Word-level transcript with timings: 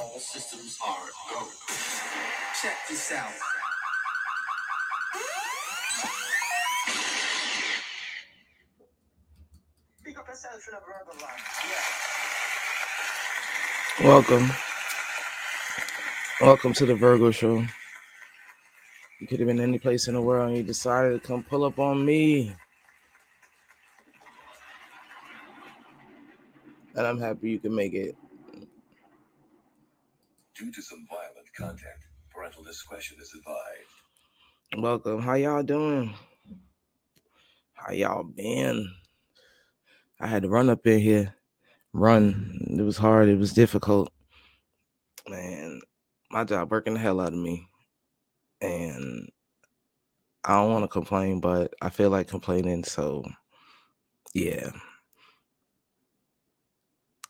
All 0.00 0.20
systems 0.20 0.78
are 0.86 0.94
go. 1.28 1.44
Check 2.62 2.76
this 2.88 3.10
out. 3.12 3.32
Big 10.04 10.16
up 10.16 10.28
yourself 10.28 10.68
in 10.68 10.74
a 10.74 10.80
verbal 10.80 11.20
line. 11.20 11.42
Yeah. 14.00 14.08
Welcome. 14.08 14.50
Welcome 16.40 16.72
to 16.74 16.86
the 16.86 16.94
Virgo 16.94 17.32
Show. 17.32 17.64
You 19.20 19.26
could 19.26 19.40
have 19.40 19.48
been 19.48 19.58
any 19.58 19.80
place 19.80 20.06
in 20.06 20.14
the 20.14 20.22
world 20.22 20.48
and 20.48 20.56
you 20.56 20.62
decided 20.62 21.20
to 21.20 21.26
come 21.26 21.42
pull 21.42 21.64
up 21.64 21.80
on 21.80 22.04
me. 22.04 22.54
And 26.94 27.04
I'm 27.04 27.18
happy 27.18 27.50
you 27.50 27.58
can 27.58 27.74
make 27.74 27.94
it. 27.94 28.16
Due 30.58 30.72
to 30.72 30.82
some 30.82 31.06
violent 31.08 31.46
content, 31.56 31.94
parental 32.34 32.64
discretion 32.64 33.16
is 33.20 33.32
advised. 33.32 34.82
Welcome. 34.82 35.22
How 35.22 35.34
y'all 35.34 35.62
doing? 35.62 36.12
How 37.74 37.92
y'all 37.92 38.24
been? 38.24 38.92
I 40.18 40.26
had 40.26 40.42
to 40.42 40.48
run 40.48 40.68
up 40.68 40.84
in 40.84 40.98
here. 40.98 41.36
Run. 41.92 42.58
It 42.76 42.82
was 42.82 42.96
hard. 42.96 43.28
It 43.28 43.38
was 43.38 43.52
difficult. 43.52 44.12
Man, 45.28 45.80
my 46.32 46.42
job 46.42 46.72
working 46.72 46.94
the 46.94 47.00
hell 47.00 47.20
out 47.20 47.32
of 47.32 47.38
me. 47.38 47.68
And 48.60 49.30
I 50.44 50.54
don't 50.54 50.72
want 50.72 50.82
to 50.82 50.88
complain, 50.88 51.38
but 51.38 51.72
I 51.80 51.90
feel 51.90 52.10
like 52.10 52.26
complaining. 52.26 52.82
So, 52.82 53.24
yeah. 54.34 54.70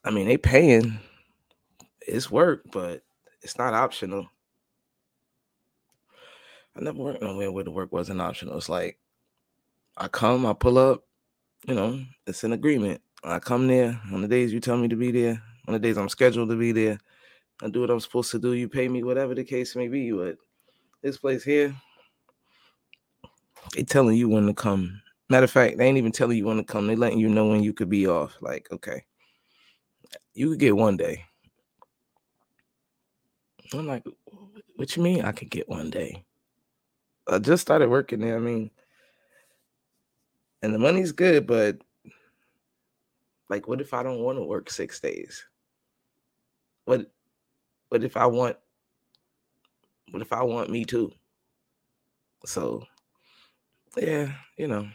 I 0.02 0.12
mean, 0.12 0.26
they 0.26 0.38
paying. 0.38 0.98
It's 2.00 2.30
work, 2.30 2.62
but 2.72 3.02
it's 3.42 3.58
not 3.58 3.74
optional. 3.74 4.28
I 6.76 6.80
never 6.80 6.98
worked 6.98 7.22
nowhere 7.22 7.50
where 7.50 7.64
the 7.64 7.70
work 7.70 7.92
wasn't 7.92 8.20
optional. 8.20 8.56
It's 8.56 8.68
like 8.68 8.98
I 9.96 10.08
come, 10.08 10.46
I 10.46 10.52
pull 10.52 10.78
up, 10.78 11.04
you 11.66 11.74
know, 11.74 12.00
it's 12.26 12.44
an 12.44 12.52
agreement. 12.52 13.00
I 13.24 13.40
come 13.40 13.66
there 13.66 14.00
on 14.12 14.22
the 14.22 14.28
days 14.28 14.52
you 14.52 14.60
tell 14.60 14.76
me 14.76 14.86
to 14.88 14.96
be 14.96 15.10
there, 15.10 15.42
on 15.66 15.72
the 15.72 15.80
days 15.80 15.98
I'm 15.98 16.08
scheduled 16.08 16.50
to 16.50 16.56
be 16.56 16.72
there. 16.72 16.98
I 17.60 17.68
do 17.68 17.80
what 17.80 17.90
I'm 17.90 17.98
supposed 17.98 18.30
to 18.30 18.38
do. 18.38 18.52
You 18.52 18.68
pay 18.68 18.88
me, 18.88 19.02
whatever 19.02 19.34
the 19.34 19.42
case 19.42 19.74
may 19.74 19.88
be. 19.88 20.12
But 20.12 20.36
this 21.02 21.18
place 21.18 21.42
here, 21.42 21.74
they 23.74 23.82
telling 23.82 24.16
you 24.16 24.28
when 24.28 24.46
to 24.46 24.54
come. 24.54 25.02
Matter 25.28 25.44
of 25.44 25.50
fact, 25.50 25.76
they 25.76 25.86
ain't 25.86 25.98
even 25.98 26.12
telling 26.12 26.38
you 26.38 26.46
when 26.46 26.58
to 26.58 26.64
come. 26.64 26.86
They 26.86 26.94
letting 26.94 27.18
you 27.18 27.28
know 27.28 27.48
when 27.48 27.62
you 27.62 27.72
could 27.72 27.90
be 27.90 28.06
off. 28.06 28.36
Like, 28.40 28.68
okay, 28.70 29.04
you 30.34 30.50
could 30.50 30.60
get 30.60 30.76
one 30.76 30.96
day. 30.96 31.24
I'm 33.72 33.86
like, 33.86 34.04
what 34.76 34.96
you 34.96 35.02
mean 35.02 35.24
I 35.24 35.32
could 35.32 35.50
get 35.50 35.68
one 35.68 35.90
day? 35.90 36.24
I 37.28 37.38
just 37.38 37.62
started 37.62 37.90
working 37.90 38.20
there. 38.20 38.36
I 38.36 38.40
mean, 38.40 38.70
and 40.62 40.74
the 40.74 40.78
money's 40.78 41.12
good, 41.12 41.46
but 41.46 41.78
like, 43.48 43.68
what 43.68 43.80
if 43.80 43.92
I 43.94 44.02
don't 44.02 44.20
want 44.20 44.38
to 44.38 44.44
work 44.44 44.70
six 44.70 45.00
days? 45.00 45.44
What, 46.84 47.10
what 47.90 48.04
if 48.04 48.16
I 48.16 48.26
want, 48.26 48.56
what 50.10 50.22
if 50.22 50.32
I 50.32 50.42
want 50.42 50.70
me 50.70 50.84
too? 50.84 51.12
So, 52.46 52.86
yeah, 53.96 54.32
you 54.56 54.68
know, 54.68 54.88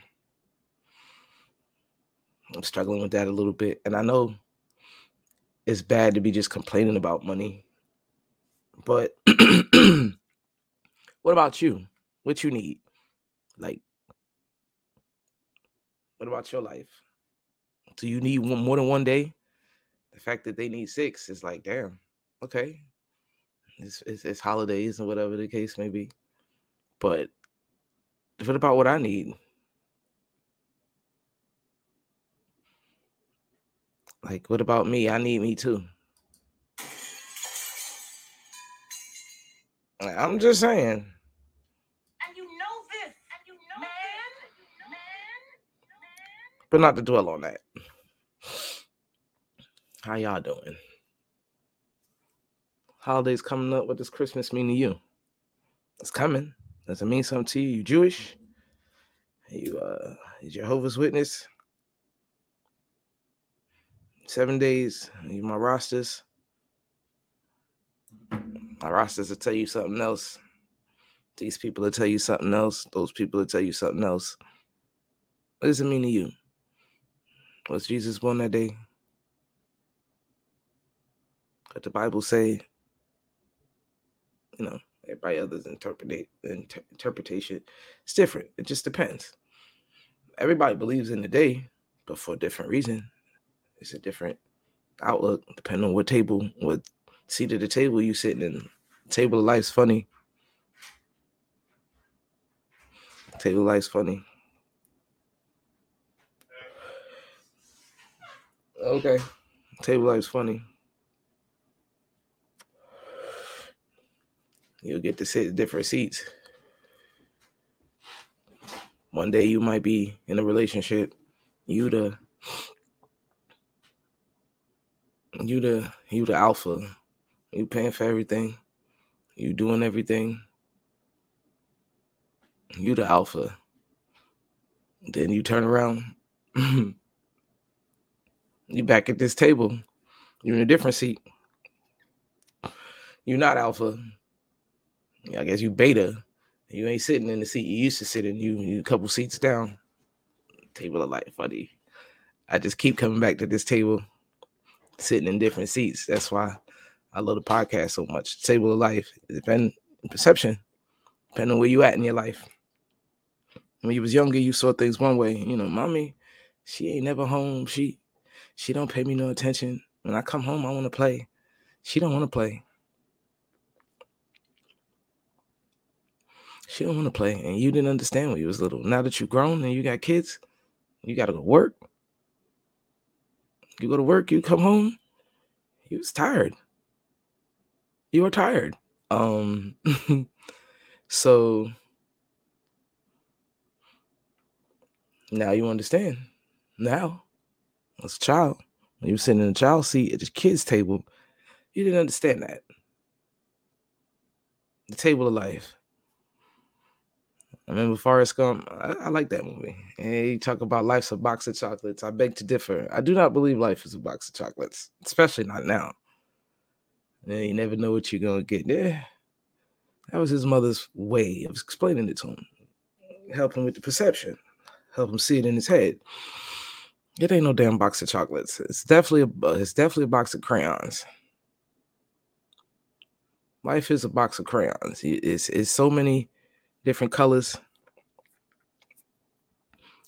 I'm 2.55 2.63
struggling 2.63 3.02
with 3.02 3.11
that 3.11 3.27
a 3.27 3.31
little 3.31 3.53
bit, 3.53 3.81
and 3.85 3.95
I 3.95 4.02
know 4.02 4.33
it's 5.65 5.81
bad 5.81 6.15
to 6.15 6.21
be 6.21 6.31
just 6.31 6.49
complaining 6.49 6.97
about 6.97 7.23
money, 7.23 7.62
but 8.85 9.11
what 11.21 11.31
about 11.31 11.61
you? 11.61 11.85
What 12.23 12.43
you 12.43 12.52
need? 12.52 12.80
Like, 13.57 13.81
what 16.17 16.27
about 16.27 16.52
your 16.52 16.61
life? 16.61 17.03
Do 17.98 18.08
you 18.08 18.21
need 18.21 18.39
one, 18.39 18.59
more 18.59 18.77
than 18.77 18.87
one 18.87 19.03
day? 19.03 19.33
The 20.14 20.20
fact 20.20 20.45
that 20.45 20.58
they 20.58 20.70
need 20.70 20.89
six 20.89 21.30
is 21.30 21.43
like, 21.43 21.64
damn, 21.64 21.99
okay. 22.43 22.81
It's, 23.77 24.02
it's, 24.05 24.25
it's 24.25 24.39
holidays 24.39 24.99
and 24.99 25.08
whatever 25.08 25.36
the 25.36 25.48
case 25.48 25.77
may 25.77 25.89
be. 25.89 26.09
But 26.99 27.30
what 28.45 28.55
about 28.55 28.77
what 28.77 28.87
I 28.87 28.98
need? 28.98 29.33
Like, 34.23 34.49
what 34.49 34.61
about 34.61 34.87
me? 34.87 35.09
I 35.09 35.17
need 35.17 35.42
me 35.42 35.55
too. 35.55 35.83
I'm 40.11 40.39
just 40.39 40.59
saying. 40.59 41.05
And 42.27 42.37
you 42.37 42.43
know 42.43 42.75
this. 42.91 43.14
And 43.14 43.47
you 43.47 43.53
know 43.53 43.81
man, 43.81 43.89
this. 44.41 44.89
Man, 44.89 44.99
but 46.69 46.81
not 46.81 46.95
to 46.95 47.02
dwell 47.02 47.30
on 47.30 47.41
that. 47.41 47.61
How 50.02 50.15
y'all 50.15 50.42
doing? 50.42 50.75
Holidays 52.97 53.42
coming 53.42 53.73
up. 53.73 53.87
What 53.87 53.97
does 53.97 54.09
Christmas 54.09 54.52
mean 54.53 54.67
to 54.67 54.73
you? 54.73 54.99
It's 55.99 56.11
coming. 56.11 56.53
Does 56.87 57.02
it 57.02 57.05
mean 57.05 57.23
something 57.23 57.45
to 57.45 57.59
you? 57.59 57.69
You 57.69 57.83
Jewish? 57.83 58.36
You 59.49 59.77
uh 59.80 60.15
Jehovah's 60.49 60.97
Witness? 60.97 61.47
Seven 64.27 64.58
days. 64.59 65.11
You 65.27 65.43
my 65.43 65.55
rosters. 65.55 66.23
My 68.83 68.89
rosters 68.89 69.30
will 69.30 69.38
tell 69.38 69.54
you 69.54 69.66
something 69.66 70.02
else. 70.02 70.38
These 71.38 71.58
people 71.58 71.86
will 71.86 71.92
tell 71.92 72.05
you 72.05 72.20
something 72.20 72.54
else. 72.54 72.86
Those 72.92 73.14
people 73.14 73.39
will 73.39 73.48
tell 73.48 73.61
you 73.61 73.71
something 73.71 74.04
else. 74.04 74.36
What 75.60 75.70
does 75.70 75.80
it 75.80 75.86
mean 75.86 76.02
to 76.02 76.10
you? 76.10 76.32
Was 77.70 77.88
Jesus 77.88 78.20
born 78.20 78.39
that 78.39 78.52
day? 78.52 78.76
But 81.73 81.83
the 81.83 81.92
Bible 81.92 82.22
say, 82.22 82.60
you 84.60 84.66
know, 84.66 84.80
everybody 85.05 85.39
others 85.39 85.66
interpret 85.66 86.27
inter- 86.43 86.83
interpretation. 86.92 87.61
It's 88.04 88.14
different. 88.14 88.49
It 88.58 88.67
just 88.67 88.83
depends. 88.83 89.32
Everybody 90.38 90.76
believes 90.76 91.10
in 91.10 91.22
the 91.22 91.30
day, 91.30 91.70
but 92.05 92.17
for 92.17 92.33
a 92.33 92.39
different 92.39 92.70
reason. 92.70 93.10
It's 93.77 93.93
a 93.93 93.99
different 93.99 94.39
outlook, 95.02 95.43
depending 95.55 95.88
on 95.88 95.93
what 95.93 96.08
table, 96.08 96.49
what 96.60 96.82
seat 97.27 97.54
at 97.54 97.61
the 97.61 97.70
table 97.70 98.02
you 98.02 98.14
sitting 98.14 98.42
in. 98.42 98.70
Table 99.09 99.39
of 99.39 99.45
life's 99.45 99.69
funny. 99.69 100.08
Table 103.39 103.61
of 103.61 103.67
life's 103.67 103.87
funny. 103.87 104.23
Okay. 108.83 109.17
Table 109.81 110.05
life's 110.05 110.27
funny. 110.27 110.61
You'll 114.81 114.99
get 114.99 115.17
to 115.17 115.25
sit 115.25 115.47
in 115.47 115.55
different 115.55 115.86
seats. 115.86 116.23
One 119.11 119.31
day 119.31 119.45
you 119.45 119.61
might 119.61 119.83
be 119.83 120.17
in 120.27 120.39
a 120.39 120.43
relationship. 120.43 121.13
You 121.65 121.89
the 121.89 122.17
you 125.39 125.59
the 125.61 125.93
you 126.09 126.25
the 126.25 126.33
alpha. 126.33 126.80
You 127.52 127.65
paying 127.65 127.92
for 127.92 128.03
everything. 128.03 128.57
You 129.36 129.54
doing 129.54 129.83
everything. 129.83 130.42
You 132.77 132.95
the 132.95 133.06
alpha. 133.06 133.57
Then 135.01 135.31
you 135.31 135.44
turn 135.44 135.63
around. 135.63 136.04
you 136.56 136.95
back 138.83 139.10
at 139.10 139.18
this 139.18 139.36
table. 139.36 139.77
You're 140.44 140.56
in 140.56 140.62
a 140.62 140.66
different 140.66 140.95
seat. 140.95 141.19
You're 143.25 143.38
not 143.38 143.57
alpha. 143.57 143.98
I 145.38 145.44
guess 145.44 145.62
you 145.62 145.72
beta. 145.72 146.24
You 146.69 146.88
ain't 146.88 147.02
sitting 147.02 147.30
in 147.30 147.40
the 147.40 147.46
seat 147.46 147.66
you 147.66 147.78
used 147.78 148.00
to 148.00 148.06
sit 148.06 148.25
in. 148.25 148.36
You 148.38 148.60
you 148.60 148.80
a 148.80 148.84
couple 148.84 149.07
seats 149.07 149.40
down. 149.40 149.78
Table 150.74 151.02
of 151.02 151.10
life, 151.10 151.36
buddy. 151.38 151.72
I 152.50 152.60
just 152.60 152.78
keep 152.78 152.98
coming 152.98 153.19
back 153.19 153.38
to 153.38 153.48
this 153.48 153.63
table, 153.63 154.02
sitting 154.98 155.28
in 155.28 155.40
different 155.40 155.69
seats. 155.69 156.06
That's 156.06 156.31
why 156.31 156.57
I 157.13 157.19
love 157.19 157.36
the 157.36 157.42
podcast 157.42 157.92
so 157.92 158.06
much. 158.10 158.42
Table 158.42 158.74
of 158.74 158.80
life, 158.80 159.12
depend 159.30 159.74
perception, 160.10 160.60
depending 161.31 161.54
on 161.54 161.60
where 161.60 161.69
you 161.69 161.83
at 161.83 161.94
in 161.94 162.04
your 162.04 162.13
life. 162.13 162.48
When 163.81 163.94
you 163.94 164.01
was 164.01 164.13
younger, 164.13 164.39
you 164.39 164.54
saw 164.54 164.74
things 164.74 165.00
one 165.00 165.18
way. 165.18 165.36
You 165.36 165.57
know, 165.57 165.68
mommy, 165.68 166.15
she 166.63 166.89
ain't 166.89 167.04
never 167.04 167.25
home. 167.25 167.65
She 167.65 168.00
she 168.56 168.74
don't 168.74 168.92
pay 168.92 169.04
me 169.04 169.15
no 169.15 169.30
attention. 169.30 169.81
When 170.04 170.15
I 170.15 170.21
come 170.21 170.42
home, 170.42 170.65
I 170.65 170.71
want 170.71 170.86
to 170.86 170.89
play. 170.89 171.27
She 171.83 172.00
don't 172.00 172.13
want 172.13 172.24
to 172.24 172.27
play. 172.27 172.63
She 176.68 176.86
don't 176.86 176.95
want 176.95 177.06
to 177.06 177.12
play, 177.12 177.33
and 177.33 177.57
you 177.57 177.71
didn't 177.71 177.89
understand 177.89 178.31
when 178.31 178.39
you 178.39 178.48
was 178.48 178.62
little. 178.62 178.83
Now 178.83 179.01
that 179.04 179.19
you 179.19 179.27
grown 179.27 179.63
and 179.63 179.74
you 179.74 179.83
got 179.83 180.01
kids, 180.01 180.39
you 181.04 181.16
got 181.16 181.27
to 181.27 181.33
go 181.33 181.42
work. 181.42 181.75
You 183.80 183.89
go 183.89 183.98
to 183.98 184.04
work, 184.04 184.31
you 184.31 184.42
come 184.42 184.59
home, 184.59 184.98
you 185.89 185.98
was 185.98 186.12
tired. 186.12 186.54
You 188.13 188.24
are 188.24 188.30
tired. 188.30 188.77
Um, 189.12 189.75
so 191.10 191.71
now 195.31 195.51
you 195.51 195.68
understand. 195.68 196.18
Now, 196.77 197.24
as 198.04 198.15
a 198.15 198.19
child, 198.19 198.57
when 199.00 199.10
you 199.10 199.15
were 199.15 199.19
sitting 199.19 199.42
in 199.42 199.48
the 199.48 199.54
child 199.54 199.86
seat 199.86 200.13
at 200.13 200.19
the 200.19 200.27
kids' 200.27 200.63
table, 200.63 201.04
you 201.74 201.83
didn't 201.83 202.00
understand 202.00 202.44
that. 202.44 202.62
The 204.89 204.95
table 204.95 205.27
of 205.27 205.33
life. 205.33 205.74
I 207.68 207.71
remember 207.71 207.95
Forrest 207.95 208.36
Gump. 208.36 208.68
I, 208.69 208.94
I 208.94 209.09
like 209.09 209.30
that 209.30 209.45
movie. 209.45 209.75
And 209.98 210.13
he 210.13 210.38
talk 210.38 210.62
about 210.62 210.86
life's 210.86 211.12
a 211.12 211.18
box 211.18 211.48
of 211.48 211.56
chocolates. 211.56 212.04
I 212.04 212.12
beg 212.12 212.36
to 212.36 212.44
differ. 212.44 212.88
I 212.92 213.01
do 213.01 213.13
not 213.13 213.33
believe 213.33 213.57
life 213.57 213.86
is 213.86 213.95
a 213.95 214.00
box 214.00 214.30
of 214.30 214.36
chocolates, 214.36 214.92
especially 215.06 215.45
not 215.45 215.66
now. 215.66 215.94
And 217.25 217.46
you 217.46 217.54
never 217.54 217.75
know 217.75 217.92
what 217.92 218.12
you're 218.12 218.20
gonna 218.20 218.44
get. 218.44 218.68
Yeah, 218.68 219.04
that 220.12 220.18
was 220.18 220.30
his 220.30 220.46
mother's 220.46 220.90
way 220.94 221.46
of 221.50 221.52
explaining 221.52 222.10
it 222.10 222.18
to 222.18 222.28
him, 222.28 222.46
help 223.34 223.56
him 223.56 223.66
with 223.66 223.75
the 223.75 223.81
perception, 223.81 224.38
help 224.96 225.10
him 225.10 225.20
see 225.20 225.40
it 225.40 225.46
in 225.46 225.56
his 225.56 225.68
head. 225.68 226.00
It 227.20 227.31
ain't 227.31 227.44
no 227.44 227.54
damn 227.54 227.78
box 227.78 228.02
of 228.02 228.10
chocolates. 228.10 228.60
It's 228.60 228.84
definitely 228.84 229.22
a 229.22 229.54
it's 229.54 229.74
definitely 229.74 230.06
a 230.06 230.08
box 230.08 230.34
of 230.34 230.42
crayons. 230.42 231.06
Life 233.64 233.92
is 233.92 234.04
a 234.04 234.10
box 234.10 234.40
of 234.40 234.46
crayons. 234.46 235.02
It's 235.04 235.50
it's 235.50 235.72
so 235.72 235.90
many 235.90 236.30
different 236.84 237.14
colors, 237.14 237.56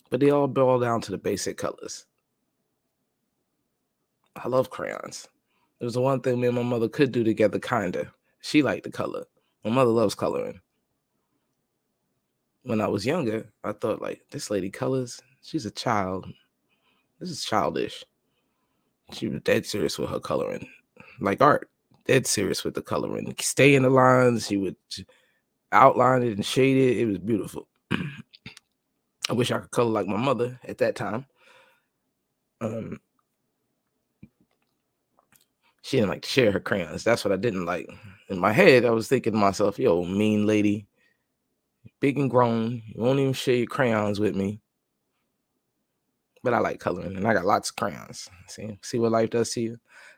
but 0.09 0.19
they 0.19 0.31
all 0.31 0.47
boil 0.47 0.79
down 0.79 0.99
to 1.01 1.11
the 1.11 1.17
basic 1.17 1.57
colors. 1.57 2.05
I 4.35 4.49
love 4.49 4.69
crayons. 4.69 5.29
It 5.79 5.85
was 5.85 5.95
the 5.95 6.01
one 6.01 6.21
thing 6.21 6.39
me 6.39 6.47
and 6.47 6.55
my 6.55 6.63
mother 6.63 6.87
could 6.87 7.11
do 7.11 7.23
together, 7.23 7.59
kinda. 7.59 8.11
She 8.41 8.61
liked 8.61 8.83
the 8.83 8.91
color. 8.91 9.25
My 9.63 9.71
mother 9.71 9.91
loves 9.91 10.15
coloring. 10.15 10.61
When 12.63 12.81
I 12.81 12.87
was 12.87 13.05
younger, 13.05 13.51
I 13.63 13.73
thought 13.73 14.01
like 14.01 14.21
this 14.31 14.49
lady 14.49 14.69
colors. 14.69 15.21
She's 15.41 15.65
a 15.65 15.71
child. 15.71 16.27
This 17.19 17.29
is 17.29 17.43
childish. 17.43 18.03
She 19.11 19.27
was 19.27 19.41
dead 19.41 19.65
serious 19.65 19.99
with 19.99 20.09
her 20.09 20.19
coloring, 20.19 20.67
like 21.19 21.41
art. 21.41 21.69
Dead 22.05 22.25
serious 22.25 22.63
with 22.63 22.73
the 22.73 22.81
coloring. 22.81 23.35
Stay 23.39 23.75
in 23.75 23.83
the 23.83 23.89
lines. 23.89 24.47
She 24.47 24.57
would 24.57 24.75
outline 25.71 26.23
it 26.23 26.33
and 26.33 26.45
shade 26.45 26.77
it. 26.77 26.99
It 26.99 27.05
was 27.05 27.17
beautiful. 27.19 27.67
I 27.91 29.33
wish 29.33 29.51
I 29.51 29.59
could 29.59 29.71
color 29.71 29.89
like 29.89 30.07
my 30.07 30.17
mother 30.17 30.59
at 30.63 30.77
that 30.79 30.95
time. 30.95 31.25
Um, 32.61 32.99
she 35.85 35.97
didn't 35.97 36.09
like 36.09 36.23
to 36.23 36.29
share 36.29 36.51
her 36.51 36.59
crayons. 36.59 37.03
That's 37.03 37.23
what 37.23 37.31
I 37.31 37.37
didn't 37.37 37.65
like. 37.67 37.87
In 38.29 38.39
my 38.39 38.51
head, 38.51 38.85
I 38.85 38.89
was 38.89 39.07
thinking 39.07 39.33
to 39.33 39.37
myself, 39.37 39.77
yo, 39.77 40.03
mean 40.03 40.47
lady, 40.47 40.87
big 41.99 42.17
and 42.17 42.27
grown, 42.27 42.81
you 42.87 43.03
won't 43.03 43.19
even 43.19 43.33
share 43.33 43.57
your 43.57 43.67
crayons 43.67 44.19
with 44.19 44.35
me. 44.35 44.61
But 46.41 46.55
I 46.55 46.57
like 46.57 46.79
coloring 46.79 47.15
and 47.15 47.27
I 47.27 47.35
got 47.35 47.45
lots 47.45 47.69
of 47.69 47.75
crayons. 47.75 48.27
See, 48.47 48.79
see 48.81 48.97
what 48.97 49.11
life 49.11 49.29
does 49.29 49.51
to 49.51 49.61
you? 49.61 49.77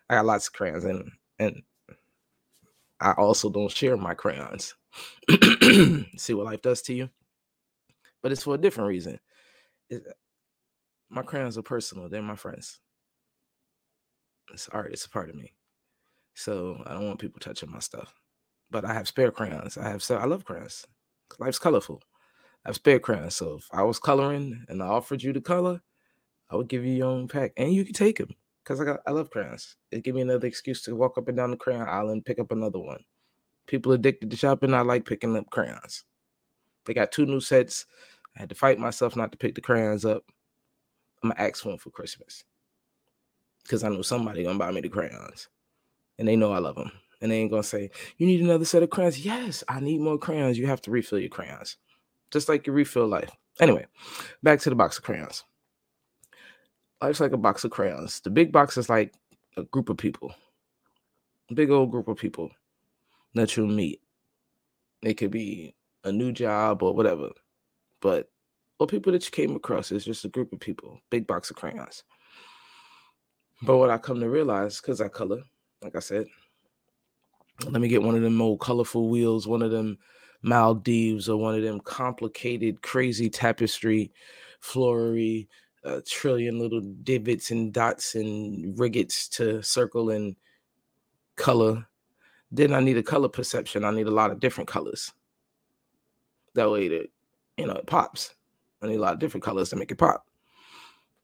I 0.10 0.16
got 0.16 0.26
lots 0.26 0.48
of 0.48 0.54
crayons 0.54 0.86
and 0.86 1.12
and 1.38 1.62
I 3.02 3.12
also 3.12 3.50
don't 3.50 3.70
share 3.70 3.98
my 3.98 4.14
crayons. 4.14 4.74
see 6.18 6.34
what 6.34 6.46
life 6.46 6.62
does 6.62 6.82
to 6.84 6.94
you? 6.94 7.10
But 8.24 8.32
it's 8.32 8.44
for 8.44 8.56
a 8.56 8.58
different 8.58 8.88
reason. 8.88 9.20
It, 9.90 10.02
my 11.10 11.24
crayons 11.24 11.58
are 11.58 11.62
personal, 11.62 12.08
they're 12.08 12.22
my 12.22 12.38
friends. 12.38 12.80
It's 14.52 14.70
art, 14.70 14.92
it's 14.92 15.06
a 15.06 15.10
part 15.10 15.30
of 15.30 15.36
me. 15.36 15.54
So 16.34 16.82
I 16.86 16.94
don't 16.94 17.08
want 17.08 17.20
people 17.20 17.40
touching 17.40 17.72
my 17.72 17.80
stuff. 17.80 18.14
But 18.70 18.86
I 18.86 18.94
have 18.94 19.08
spare 19.08 19.32
crayons. 19.32 19.78
I 19.78 19.90
have 19.90 20.04
so 20.04 20.18
I 20.18 20.26
love 20.26 20.46
crayons. 20.46 20.86
Life's 21.40 21.60
colorful. 21.60 22.02
I 22.66 22.70
have 22.70 22.76
spare 22.76 23.00
crayons. 23.00 23.36
So 23.36 23.56
if 23.56 23.68
I 23.72 23.84
was 23.84 24.00
coloring 24.00 24.66
and 24.68 24.84
I 24.84 24.88
offered 24.88 25.24
you 25.24 25.34
the 25.34 25.42
color, 25.42 25.82
I 26.50 26.56
would 26.56 26.68
give 26.68 26.86
you 26.86 26.94
your 26.94 27.08
own 27.08 27.28
pack 27.28 27.54
and 27.58 27.74
you 27.74 27.84
can 27.84 27.94
take 27.94 28.18
them 28.18 28.36
because 28.64 28.80
I 28.80 28.86
got 28.86 29.00
I 29.08 29.12
love 29.12 29.30
crayons. 29.32 29.78
It 29.92 30.04
give 30.04 30.16
me 30.16 30.22
another 30.22 30.48
excuse 30.48 30.82
to 30.84 30.96
walk 30.96 31.18
up 31.18 31.28
and 31.28 31.38
down 31.38 31.52
the 31.52 31.58
crayon 31.58 31.88
aisle 31.88 32.10
and 32.10 32.26
pick 32.26 32.40
up 32.40 32.52
another 32.52 32.80
one. 32.80 33.04
People 33.66 33.92
addicted 33.92 34.30
to 34.32 34.38
shopping, 34.38 34.74
I 34.74 34.82
like 34.82 35.06
picking 35.06 35.36
up 35.36 35.50
crayons. 35.50 36.06
They 36.86 36.94
got 36.94 37.12
two 37.12 37.26
new 37.26 37.42
sets. 37.42 37.86
I 38.36 38.42
had 38.42 38.50
to 38.50 38.56
fight 38.56 38.80
myself 38.80 39.16
not 39.16 39.32
to 39.32 39.38
pick 39.38 39.56
the 39.56 39.62
crayons 39.62 40.06
up. 40.06 40.24
I'm 41.24 41.32
gonna 41.32 41.42
ask 41.42 41.66
one 41.66 41.78
for 41.78 41.90
Christmas 41.90 42.44
because 43.68 43.84
I 43.84 43.90
know 43.90 44.02
somebody 44.02 44.44
gonna 44.44 44.58
buy 44.58 44.72
me 44.72 44.82
the 44.82 44.90
crayons, 44.90 45.50
and 46.18 46.28
they 46.28 46.38
know 46.38 46.54
I 46.54 46.60
love 46.60 46.76
them. 46.76 46.92
And 47.20 47.32
they 47.32 47.40
ain't 47.40 47.52
gonna 47.52 47.64
say, 47.64 47.92
"You 48.18 48.26
need 48.26 48.42
another 48.42 48.66
set 48.66 48.84
of 48.84 48.90
crayons." 48.90 49.26
Yes, 49.26 49.64
I 49.68 49.80
need 49.80 50.00
more 50.00 50.18
crayons. 50.18 50.58
You 50.58 50.68
have 50.68 50.82
to 50.82 50.92
refill 50.92 51.20
your 51.20 51.30
crayons, 51.30 51.78
just 52.32 52.48
like 52.48 52.66
you 52.66 52.74
refill 52.74 53.08
life. 53.08 53.32
Anyway, 53.60 53.86
back 54.42 54.60
to 54.62 54.70
the 54.70 54.76
box 54.76 54.98
of 54.98 55.04
crayons. 55.04 55.44
Life's 57.02 57.20
like 57.20 57.34
a 57.34 57.38
box 57.38 57.64
of 57.64 57.72
crayons. 57.72 58.22
The 58.22 58.30
big 58.30 58.52
box 58.52 58.78
is 58.78 58.90
like 58.90 59.14
a 59.58 59.64
group 59.64 59.90
of 59.90 59.98
people, 59.98 60.34
big 61.54 61.72
old 61.72 61.92
group 61.92 62.08
of 62.08 62.18
people 62.18 62.52
that 63.34 63.56
you'll 63.58 63.68
meet. 63.68 64.02
It 65.02 65.16
could 65.16 65.32
be 65.32 65.76
a 66.04 66.12
new 66.12 66.32
job 66.32 66.82
or 66.84 66.94
whatever, 66.94 67.32
but 68.00 68.32
or 68.80 68.88
people 68.88 69.12
that 69.12 69.26
you 69.26 69.32
came 69.32 69.56
across 69.56 69.92
is 69.92 70.06
just 70.06 70.26
a 70.26 70.30
group 70.30 70.54
of 70.54 70.60
people, 70.60 71.02
big 71.10 71.26
box 71.26 71.50
of 71.50 71.56
crayons. 71.56 72.04
But 73.64 73.78
what 73.78 73.90
I 73.90 73.98
come 73.98 74.20
to 74.20 74.30
realize, 74.30 74.80
because 74.80 75.02
I 75.02 75.08
color, 75.08 75.42
like 75.82 75.96
I 75.96 76.00
said, 76.00 76.28
let 77.66 77.82
me 77.82 77.88
get 77.88 78.04
one 78.04 78.16
of 78.16 78.22
them 78.22 78.42
old 78.42 78.60
colorful 78.60 79.10
wheels, 79.10 79.48
one 79.48 79.64
of 79.64 79.72
them 79.72 79.98
mandalas, 80.44 81.28
or 81.28 81.38
one 81.38 81.56
of 81.56 81.64
them 81.64 81.80
complicated, 81.80 82.82
crazy 82.82 83.30
tapestry, 83.30 84.12
flowery, 84.60 85.48
a 85.84 86.02
trillion 86.02 86.60
little 86.60 86.82
divots 86.82 87.52
and 87.52 87.74
dots 87.74 88.16
and 88.16 88.78
riggets 88.78 89.28
to 89.30 89.62
circle 89.64 90.12
and 90.12 90.36
color. 91.36 91.88
Then 92.52 92.74
I 92.74 92.80
need 92.80 92.98
a 92.98 93.04
color 93.04 93.30
perception. 93.30 93.84
I 93.84 93.92
need 93.92 94.08
a 94.08 94.12
lot 94.12 94.32
of 94.32 94.40
different 94.40 94.68
colors. 94.68 95.14
That 96.54 96.70
way 96.70 96.88
that 96.90 97.10
you 97.58 97.66
know 97.66 97.74
it 97.74 97.88
pops. 97.88 98.36
I 98.82 98.88
need 98.88 98.98
a 98.98 99.02
lot 99.02 99.14
of 99.14 99.20
different 99.20 99.44
colors 99.44 99.70
to 99.70 99.76
make 99.76 99.92
it 99.92 99.98
pop. 99.98 100.28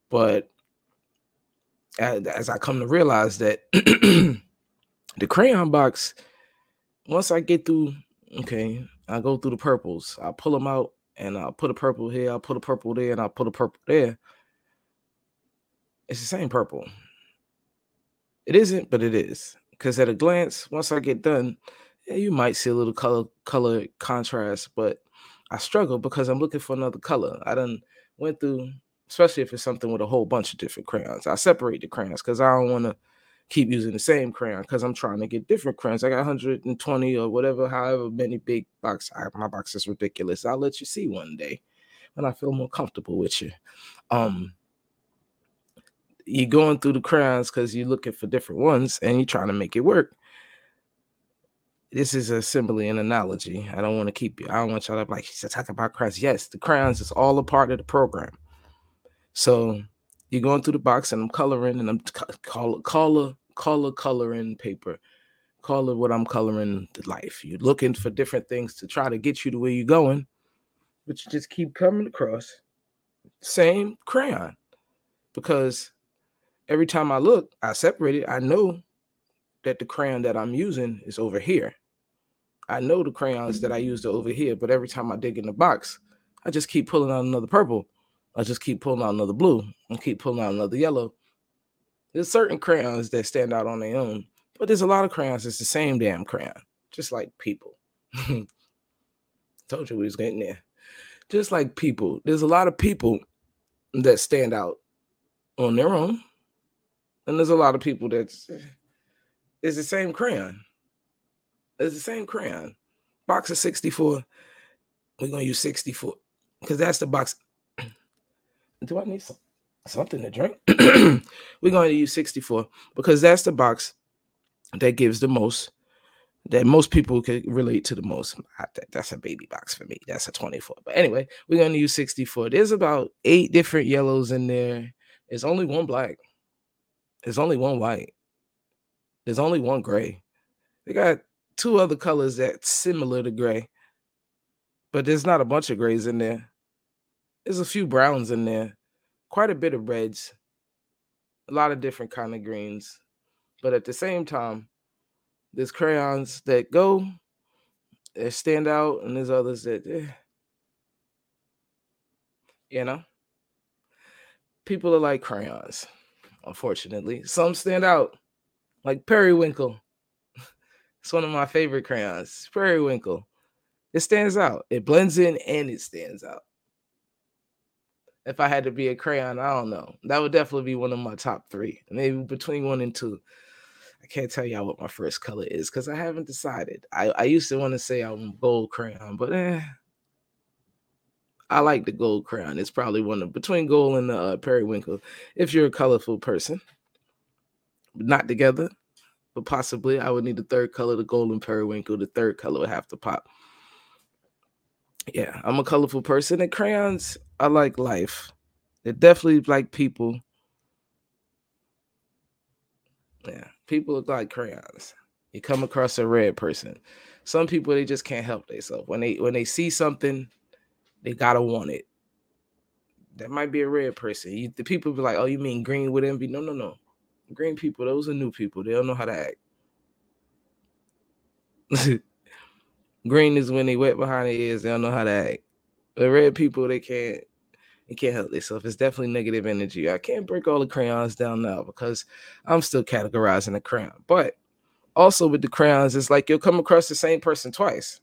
But 0.10 0.50
as, 2.00 2.50
I 2.50 2.58
come 2.58 2.80
to 2.80 2.88
realize 2.88 3.38
that 3.40 3.62
the 3.72 5.28
crayon 5.28 5.72
box, 5.72 6.14
once 7.08 7.32
I 7.32 7.40
get 7.40 7.66
through, 7.66 7.94
okay, 8.40 8.86
I 9.08 9.20
go 9.20 9.38
through 9.38 9.52
the 9.52 9.58
purples. 9.58 10.18
I 10.22 10.32
pull 10.32 10.54
them 10.54 10.68
out 10.68 10.94
and 11.18 11.38
I'll 11.38 11.52
put 11.52 11.72
a 11.72 11.76
purple 11.76 12.10
here, 12.10 12.32
I'll 12.32 12.40
put 12.40 12.58
a 12.58 12.62
purple 12.62 12.94
there, 12.94 13.12
and 13.12 13.22
I'll 13.22 13.30
put 13.30 13.48
a 13.48 13.52
purple 13.52 13.80
there. 13.88 14.18
It's 16.08 16.20
the 16.20 16.26
same 16.26 16.50
purple. 16.50 16.86
It 18.46 18.56
isn't, 18.56 18.90
but 18.90 19.04
it 19.04 19.16
is. 19.16 19.56
Because 19.72 20.00
at 20.00 20.10
a 20.10 20.14
glance, 20.14 20.70
once 20.72 20.92
I 20.92 21.00
get 21.00 21.22
done, 21.22 21.58
yeah, 22.08 22.16
you 22.16 22.32
might 22.32 22.56
see 22.56 22.70
a 22.70 22.74
little 22.74 22.94
color 22.94 23.26
color 23.46 23.86
contrast, 24.00 24.70
but 24.76 25.00
I 25.52 25.58
struggle 25.58 25.98
because 26.00 26.30
I'm 26.30 26.40
looking 26.40 26.60
for 26.60 26.76
another 26.76 27.00
color. 27.00 27.42
I 27.46 27.56
done 27.56 27.82
went 28.18 28.40
through, 28.40 28.72
especially 29.10 29.44
if 29.44 29.54
it's 29.54 29.64
something 29.64 29.92
with 29.92 30.02
a 30.02 30.08
whole 30.08 30.26
bunch 30.26 30.54
of 30.54 30.60
different 30.60 30.88
crayons. 30.88 31.28
I 31.28 31.36
separate 31.36 31.82
the 31.82 31.88
crayons 31.88 32.22
because 32.22 32.42
I 32.42 32.52
don't 32.52 32.72
want 32.72 32.86
to 32.86 32.96
keep 33.50 33.70
using 33.70 33.94
the 33.94 34.00
same 34.00 34.32
crayon 34.32 34.62
because 34.62 34.84
I'm 34.84 34.94
trying 34.94 35.20
to 35.20 35.28
get 35.28 35.48
different 35.48 35.78
crayons. 35.78 36.04
I 36.04 36.10
got 36.10 36.18
120 36.18 37.18
or 37.18 37.30
whatever, 37.30 37.70
however 37.70 38.10
many 38.10 38.38
big 38.38 38.66
box. 38.82 39.12
I, 39.16 39.26
my 39.38 39.48
box 39.48 39.76
is 39.76 39.88
ridiculous. 39.88 40.46
I'll 40.46 40.58
let 40.58 40.80
you 40.80 40.86
see 40.86 41.08
one 41.08 41.38
day 41.38 41.62
when 42.16 42.26
I 42.26 42.32
feel 42.32 42.52
more 42.52 42.70
comfortable 42.70 43.18
with 43.18 43.42
you. 43.42 43.52
Um, 44.12 44.54
you're 46.26 46.50
going 46.50 46.80
through 46.80 46.94
the 46.94 47.02
crayons 47.02 47.52
because 47.52 47.76
you're 47.76 47.88
looking 47.88 48.14
for 48.14 48.28
different 48.28 48.62
ones 48.62 49.00
and 49.02 49.18
you're 49.18 49.26
trying 49.26 49.48
to 49.48 49.54
make 49.54 49.76
it 49.76 49.82
work. 49.82 50.16
This 51.92 52.16
is 52.16 52.32
a 52.32 52.42
simply 52.42 52.88
an 52.88 52.98
analogy. 52.98 53.70
I 53.72 53.82
don't 53.82 53.98
want 53.98 54.08
to 54.08 54.14
keep 54.14 54.40
you. 54.40 54.48
I 54.50 54.56
don't 54.56 54.72
want 54.72 54.88
y'all 54.88 55.04
to 55.04 55.12
like, 55.12 55.26
she's 55.26 55.48
talk 55.52 55.70
about 55.70 55.94
crayons. 55.94 56.20
Yes, 56.20 56.48
the 56.48 56.58
crayons 56.58 57.02
is 57.02 57.12
all 57.12 57.38
a 57.38 57.44
part 57.44 57.72
of 57.72 57.78
the 57.78 57.84
program. 57.84 58.32
So 59.34 59.82
you're 60.30 60.42
going 60.42 60.62
through 60.62 60.74
the 60.74 60.80
box 60.80 61.12
and 61.12 61.24
I'm 61.24 61.30
coloring 61.30 61.80
and 61.80 61.90
I'm 61.90 62.00
color 62.44 62.80
color 62.82 63.34
color 63.56 63.92
coloring 63.92 64.56
paper. 64.58 65.00
Color 65.62 65.96
what 65.96 66.12
I'm 66.12 66.26
coloring 66.26 66.88
the 66.94 67.08
life. 67.08 67.44
You're 67.44 67.60
looking 67.60 67.94
for 67.94 68.10
different 68.10 68.50
things 68.50 68.76
to 68.76 68.88
try 68.88 69.10
to 69.10 69.18
get 69.18 69.46
you 69.46 69.52
to 69.52 69.60
where 69.60 69.72
you're 69.72 69.86
going, 69.86 70.28
but 71.08 71.24
you 71.24 71.32
just 71.32 71.50
keep 71.50 71.74
coming 71.74 72.08
across 72.08 72.52
same 73.42 73.96
crayon 74.06 74.56
because 75.34 75.92
every 76.68 76.86
time 76.86 77.12
I 77.12 77.18
look, 77.18 77.52
I 77.62 77.74
separate 77.74 78.16
it. 78.16 78.26
I 78.28 78.40
know 78.40 78.82
that 79.64 79.80
the 79.80 79.86
crayon 79.86 80.22
that 80.24 80.36
I'm 80.36 80.54
using 80.54 81.02
is 81.06 81.18
over 81.18 81.40
here. 81.40 81.74
I 82.70 82.80
know 82.80 83.04
the 83.04 83.12
crayons 83.12 83.60
that 83.62 83.72
I 83.72 83.80
mm-hmm. 83.80 83.88
used 83.88 84.06
are 84.06 84.10
over 84.10 84.30
here, 84.30 84.56
but 84.56 84.72
every 84.72 84.88
time 84.88 85.12
I 85.12 85.18
dig 85.18 85.38
in 85.38 85.46
the 85.46 85.54
box, 85.54 86.00
I 86.46 86.52
just 86.52 86.70
keep 86.70 86.90
pulling 86.90 87.12
out 87.12 87.26
another 87.26 87.48
purple. 87.48 87.88
I 88.36 88.44
just 88.44 88.62
keep 88.62 88.82
pulling 88.82 89.04
out 89.04 89.14
another 89.14 89.34
blue 89.34 89.64
and 89.90 90.02
keep 90.02 90.20
pulling 90.20 90.44
out 90.44 90.54
another 90.54 90.78
yellow. 90.78 91.14
There's 92.14 92.32
certain 92.32 92.60
crayons 92.60 93.10
that 93.12 93.26
stand 93.26 93.54
out 93.54 93.68
on 93.68 93.80
their 93.80 93.98
own, 93.98 94.26
But 94.60 94.68
there's 94.68 94.82
a 94.82 94.88
lot 94.88 95.06
of 95.06 95.12
crayons. 95.12 95.46
It's 95.46 95.58
the 95.58 95.66
same 95.66 96.00
damn 96.00 96.26
crayon, 96.26 96.62
just 96.92 97.12
like 97.12 97.32
people. 97.40 97.78
Told 99.68 99.90
you 99.90 99.98
we 99.98 100.06
was 100.06 100.16
getting 100.16 100.40
there. 100.40 100.64
Just 101.30 101.52
like 101.52 101.76
people, 101.76 102.20
there's 102.26 102.42
a 102.44 102.48
lot 102.48 102.68
of 102.68 102.78
people 102.78 103.20
that 103.94 104.20
stand 104.20 104.54
out 104.54 104.78
on 105.58 105.76
their 105.76 105.94
own, 105.94 106.22
and 107.26 107.38
there's 107.38 107.50
a 107.50 107.56
lot 107.56 107.76
of 107.76 107.82
people 107.82 108.10
that's 108.10 108.50
it's 109.64 109.78
the 109.78 109.84
same 109.84 110.14
crayon. 110.14 110.60
It's 111.80 111.96
the 111.96 112.02
same 112.02 112.26
crayon. 112.26 112.76
Box 113.28 113.50
of 113.50 113.58
64. 113.58 114.24
We're 115.20 115.28
gonna 115.30 115.44
use 115.44 115.60
64 115.60 116.14
because 116.62 116.78
that's 116.78 117.00
the 117.00 117.08
box. 117.08 117.36
Do 118.86 119.00
I 119.00 119.04
need 119.06 119.22
some, 119.22 119.38
something 119.88 120.22
to 120.22 120.30
drink? 120.30 120.58
We're 121.62 121.72
going 121.72 121.90
to 121.90 121.96
use 121.96 122.14
64 122.14 122.68
because 122.96 123.22
that's 123.22 123.44
the 123.44 123.52
box 123.52 123.94
that 124.80 124.96
gives 124.96 125.20
the 125.20 125.28
most 125.28 125.72
that 126.50 126.66
most 126.66 126.92
people 126.92 127.22
could 127.22 127.46
relate 127.48 127.86
to 127.86 127.96
the 127.96 128.02
most. 128.02 128.36
That's 128.92 129.14
a 129.14 129.18
baby 129.18 129.48
box 129.50 129.74
for 129.74 129.86
me. 129.86 129.98
That's 130.08 130.28
a 130.28 130.32
24. 130.32 130.76
But 130.84 130.98
anyway, 130.98 131.28
we're 131.48 131.60
going 131.60 131.72
to 131.72 131.80
use 131.80 131.94
64. 131.94 132.50
There's 132.50 132.72
about 132.72 133.12
eight 133.24 133.54
different 133.54 133.88
yellows 133.88 134.32
in 134.32 134.48
there. 134.48 134.94
There's 135.30 135.46
only 135.46 135.66
one 135.66 135.86
black. 135.86 136.18
There's 137.24 137.40
only 137.40 137.56
one 137.56 137.80
white. 137.80 138.14
There's 139.26 139.40
only 139.40 139.60
one 139.60 139.82
gray. 139.82 140.22
They 140.86 140.94
got 140.94 141.20
two 141.56 141.80
other 141.80 141.96
colors 141.96 142.38
that's 142.38 142.70
similar 142.70 143.24
to 143.24 143.32
gray, 143.32 143.70
but 144.92 145.06
there's 145.06 145.26
not 145.26 145.40
a 145.40 145.46
bunch 145.46 145.70
of 145.70 145.78
grays 145.78 146.08
in 146.08 146.18
there. 146.18 146.52
There's 147.46 147.60
a 147.60 147.66
few 147.66 147.86
browns 147.86 148.32
in 148.32 148.46
there, 148.46 148.78
quite 149.30 149.50
a 149.50 149.56
bit 149.56 149.74
of 149.74 149.90
reds, 149.90 150.34
a 151.50 151.54
lot 151.54 151.72
of 151.72 151.82
different 151.82 152.12
kind 152.12 152.34
of 152.34 152.44
greens. 152.44 153.00
But 153.62 153.74
at 153.74 153.86
the 153.86 153.94
same 153.94 154.26
time, 154.26 154.70
there's 155.54 155.72
crayons 155.72 156.42
that 156.46 156.72
go, 156.72 157.06
that 158.16 158.32
stand 158.32 158.68
out, 158.68 159.04
and 159.04 159.16
there's 159.16 159.30
others 159.30 159.64
that, 159.64 159.86
eh, 159.86 160.08
you 162.70 162.84
know, 162.86 163.04
people 164.66 164.96
are 164.96 165.00
like 165.00 165.22
crayons. 165.22 165.86
Unfortunately, 166.46 167.24
some 167.24 167.54
stand 167.54 167.86
out, 167.86 168.18
like 168.84 169.06
periwinkle. 169.06 169.80
It's 171.02 171.12
one 171.12 171.26
of 171.26 171.32
my 171.32 171.46
favorite 171.46 171.84
crayons, 171.84 172.50
periwinkle. 172.54 173.28
It 173.92 174.00
stands 174.00 174.38
out. 174.38 174.66
It 174.70 174.86
blends 174.86 175.18
in 175.18 175.38
and 175.46 175.70
it 175.70 175.82
stands 175.82 176.24
out. 176.24 176.44
If 178.26 178.40
I 178.40 178.48
had 178.48 178.64
to 178.64 178.72
be 178.72 178.88
a 178.88 178.96
crayon, 178.96 179.40
I 179.40 179.54
don't 179.54 179.70
know. 179.70 179.96
That 180.06 180.22
would 180.22 180.32
definitely 180.32 180.72
be 180.72 180.76
one 180.76 180.94
of 180.94 181.00
my 181.00 181.16
top 181.16 181.50
three. 181.50 181.82
Maybe 181.92 182.18
between 182.24 182.66
one 182.66 182.82
and 182.82 182.96
two. 182.96 183.20
I 184.02 184.08
can't 184.08 184.32
tell 184.32 184.46
y'all 184.46 184.66
what 184.66 184.80
my 184.82 184.88
first 184.88 185.22
color 185.22 185.46
is 185.46 185.70
because 185.70 185.88
I 185.88 185.96
haven't 185.96 186.28
decided. 186.28 186.86
I, 186.92 187.10
I 187.10 187.24
used 187.24 187.50
to 187.50 187.58
want 187.58 187.74
to 187.74 187.80
say 187.80 188.02
I'm 188.02 188.36
gold 188.38 188.70
crayon, 188.70 189.18
but 189.18 189.34
eh. 189.34 189.62
I 191.50 191.60
like 191.60 191.86
the 191.86 191.92
gold 191.92 192.26
crayon. 192.26 192.60
It's 192.60 192.72
probably 192.72 193.02
one 193.02 193.22
of 193.22 193.32
between 193.32 193.68
gold 193.68 193.98
and 193.98 194.10
the 194.10 194.18
uh, 194.18 194.38
periwinkle. 194.38 195.00
If 195.36 195.54
you're 195.54 195.68
a 195.68 195.72
colorful 195.72 196.18
person, 196.18 196.60
not 197.96 198.28
together, 198.28 198.70
but 199.36 199.46
possibly 199.46 200.00
I 200.00 200.10
would 200.10 200.24
need 200.24 200.38
the 200.38 200.44
third 200.44 200.74
color, 200.74 200.96
the 200.96 201.04
golden 201.04 201.40
periwinkle. 201.40 201.98
The 201.98 202.08
third 202.08 202.38
color 202.38 202.62
would 202.62 202.70
have 202.70 202.88
to 202.90 202.98
pop. 202.98 203.28
Yeah, 205.14 205.40
I'm 205.44 205.60
a 205.60 205.64
colorful 205.64 206.02
person. 206.02 206.42
And 206.42 206.52
crayons, 206.52 207.18
I 207.44 207.48
like 207.48 207.78
life. 207.78 208.32
They're 208.84 208.94
definitely 208.94 209.42
like 209.42 209.72
people. 209.72 210.22
Yeah, 213.28 213.48
people 213.68 213.96
look 213.96 214.08
like 214.08 214.30
crayons. 214.30 214.94
You 215.34 215.42
come 215.42 215.64
across 215.64 215.98
a 215.98 216.08
red 216.08 216.38
person. 216.38 216.78
Some 217.24 217.48
people 217.48 217.74
they 217.74 217.86
just 217.86 218.06
can't 218.06 218.26
help 218.26 218.48
themselves. 218.48 218.88
When 218.88 219.00
they 219.00 219.16
when 219.16 219.34
they 219.34 219.46
see 219.46 219.70
something, 219.70 220.30
they 221.04 221.14
gotta 221.14 221.42
want 221.42 221.72
it. 221.72 221.88
That 223.16 223.30
might 223.32 223.52
be 223.52 223.62
a 223.62 223.68
red 223.70 223.96
person. 223.96 224.34
You, 224.38 224.54
the 224.56 224.64
people 224.64 224.94
be 224.94 225.02
like, 225.02 225.18
"Oh, 225.18 225.26
you 225.26 225.40
mean 225.40 225.64
green 225.64 225.92
with 225.92 226.04
envy?" 226.04 226.28
No, 226.28 226.42
no, 226.42 226.54
no. 226.54 226.78
Green 227.34 227.56
people, 227.56 227.86
those 227.86 228.10
are 228.10 228.14
new 228.14 228.32
people. 228.32 228.64
They 228.64 228.72
don't 228.72 228.88
know 228.88 228.96
how 228.96 229.06
to 229.06 229.34
act. 231.70 232.04
Green 233.08 233.38
is 233.38 233.52
when 233.52 233.66
they 233.66 233.76
wet 233.76 233.98
behind 233.98 234.28
their 234.28 234.34
ears. 234.34 234.62
They 234.64 234.70
don't 234.70 234.82
know 234.82 234.92
how 234.92 235.04
to 235.04 235.10
act. 235.12 235.44
The 235.96 236.10
red 236.12 236.36
people, 236.36 236.68
they 236.68 236.80
can't. 236.80 237.24
They 237.88 237.96
can't 237.96 238.14
help 238.14 238.32
themselves. 238.32 238.66
It's 238.66 238.76
definitely 238.76 239.14
negative 239.14 239.46
energy. 239.46 239.90
I 239.92 239.98
can't 239.98 240.26
break 240.26 240.48
all 240.48 240.60
the 240.60 240.68
crayons 240.68 241.16
down 241.16 241.42
now 241.42 241.64
because 241.64 242.06
I'm 242.46 242.62
still 242.62 242.84
categorizing 242.84 243.54
the 243.54 243.62
crayon. 243.62 244.04
But 244.08 244.38
also 244.96 245.28
with 245.28 245.42
the 245.42 245.50
crayons, 245.50 245.96
it's 245.96 246.10
like 246.10 246.30
you'll 246.30 246.40
come 246.40 246.60
across 246.60 246.88
the 246.88 246.96
same 246.96 247.20
person 247.20 247.52
twice. 247.52 248.00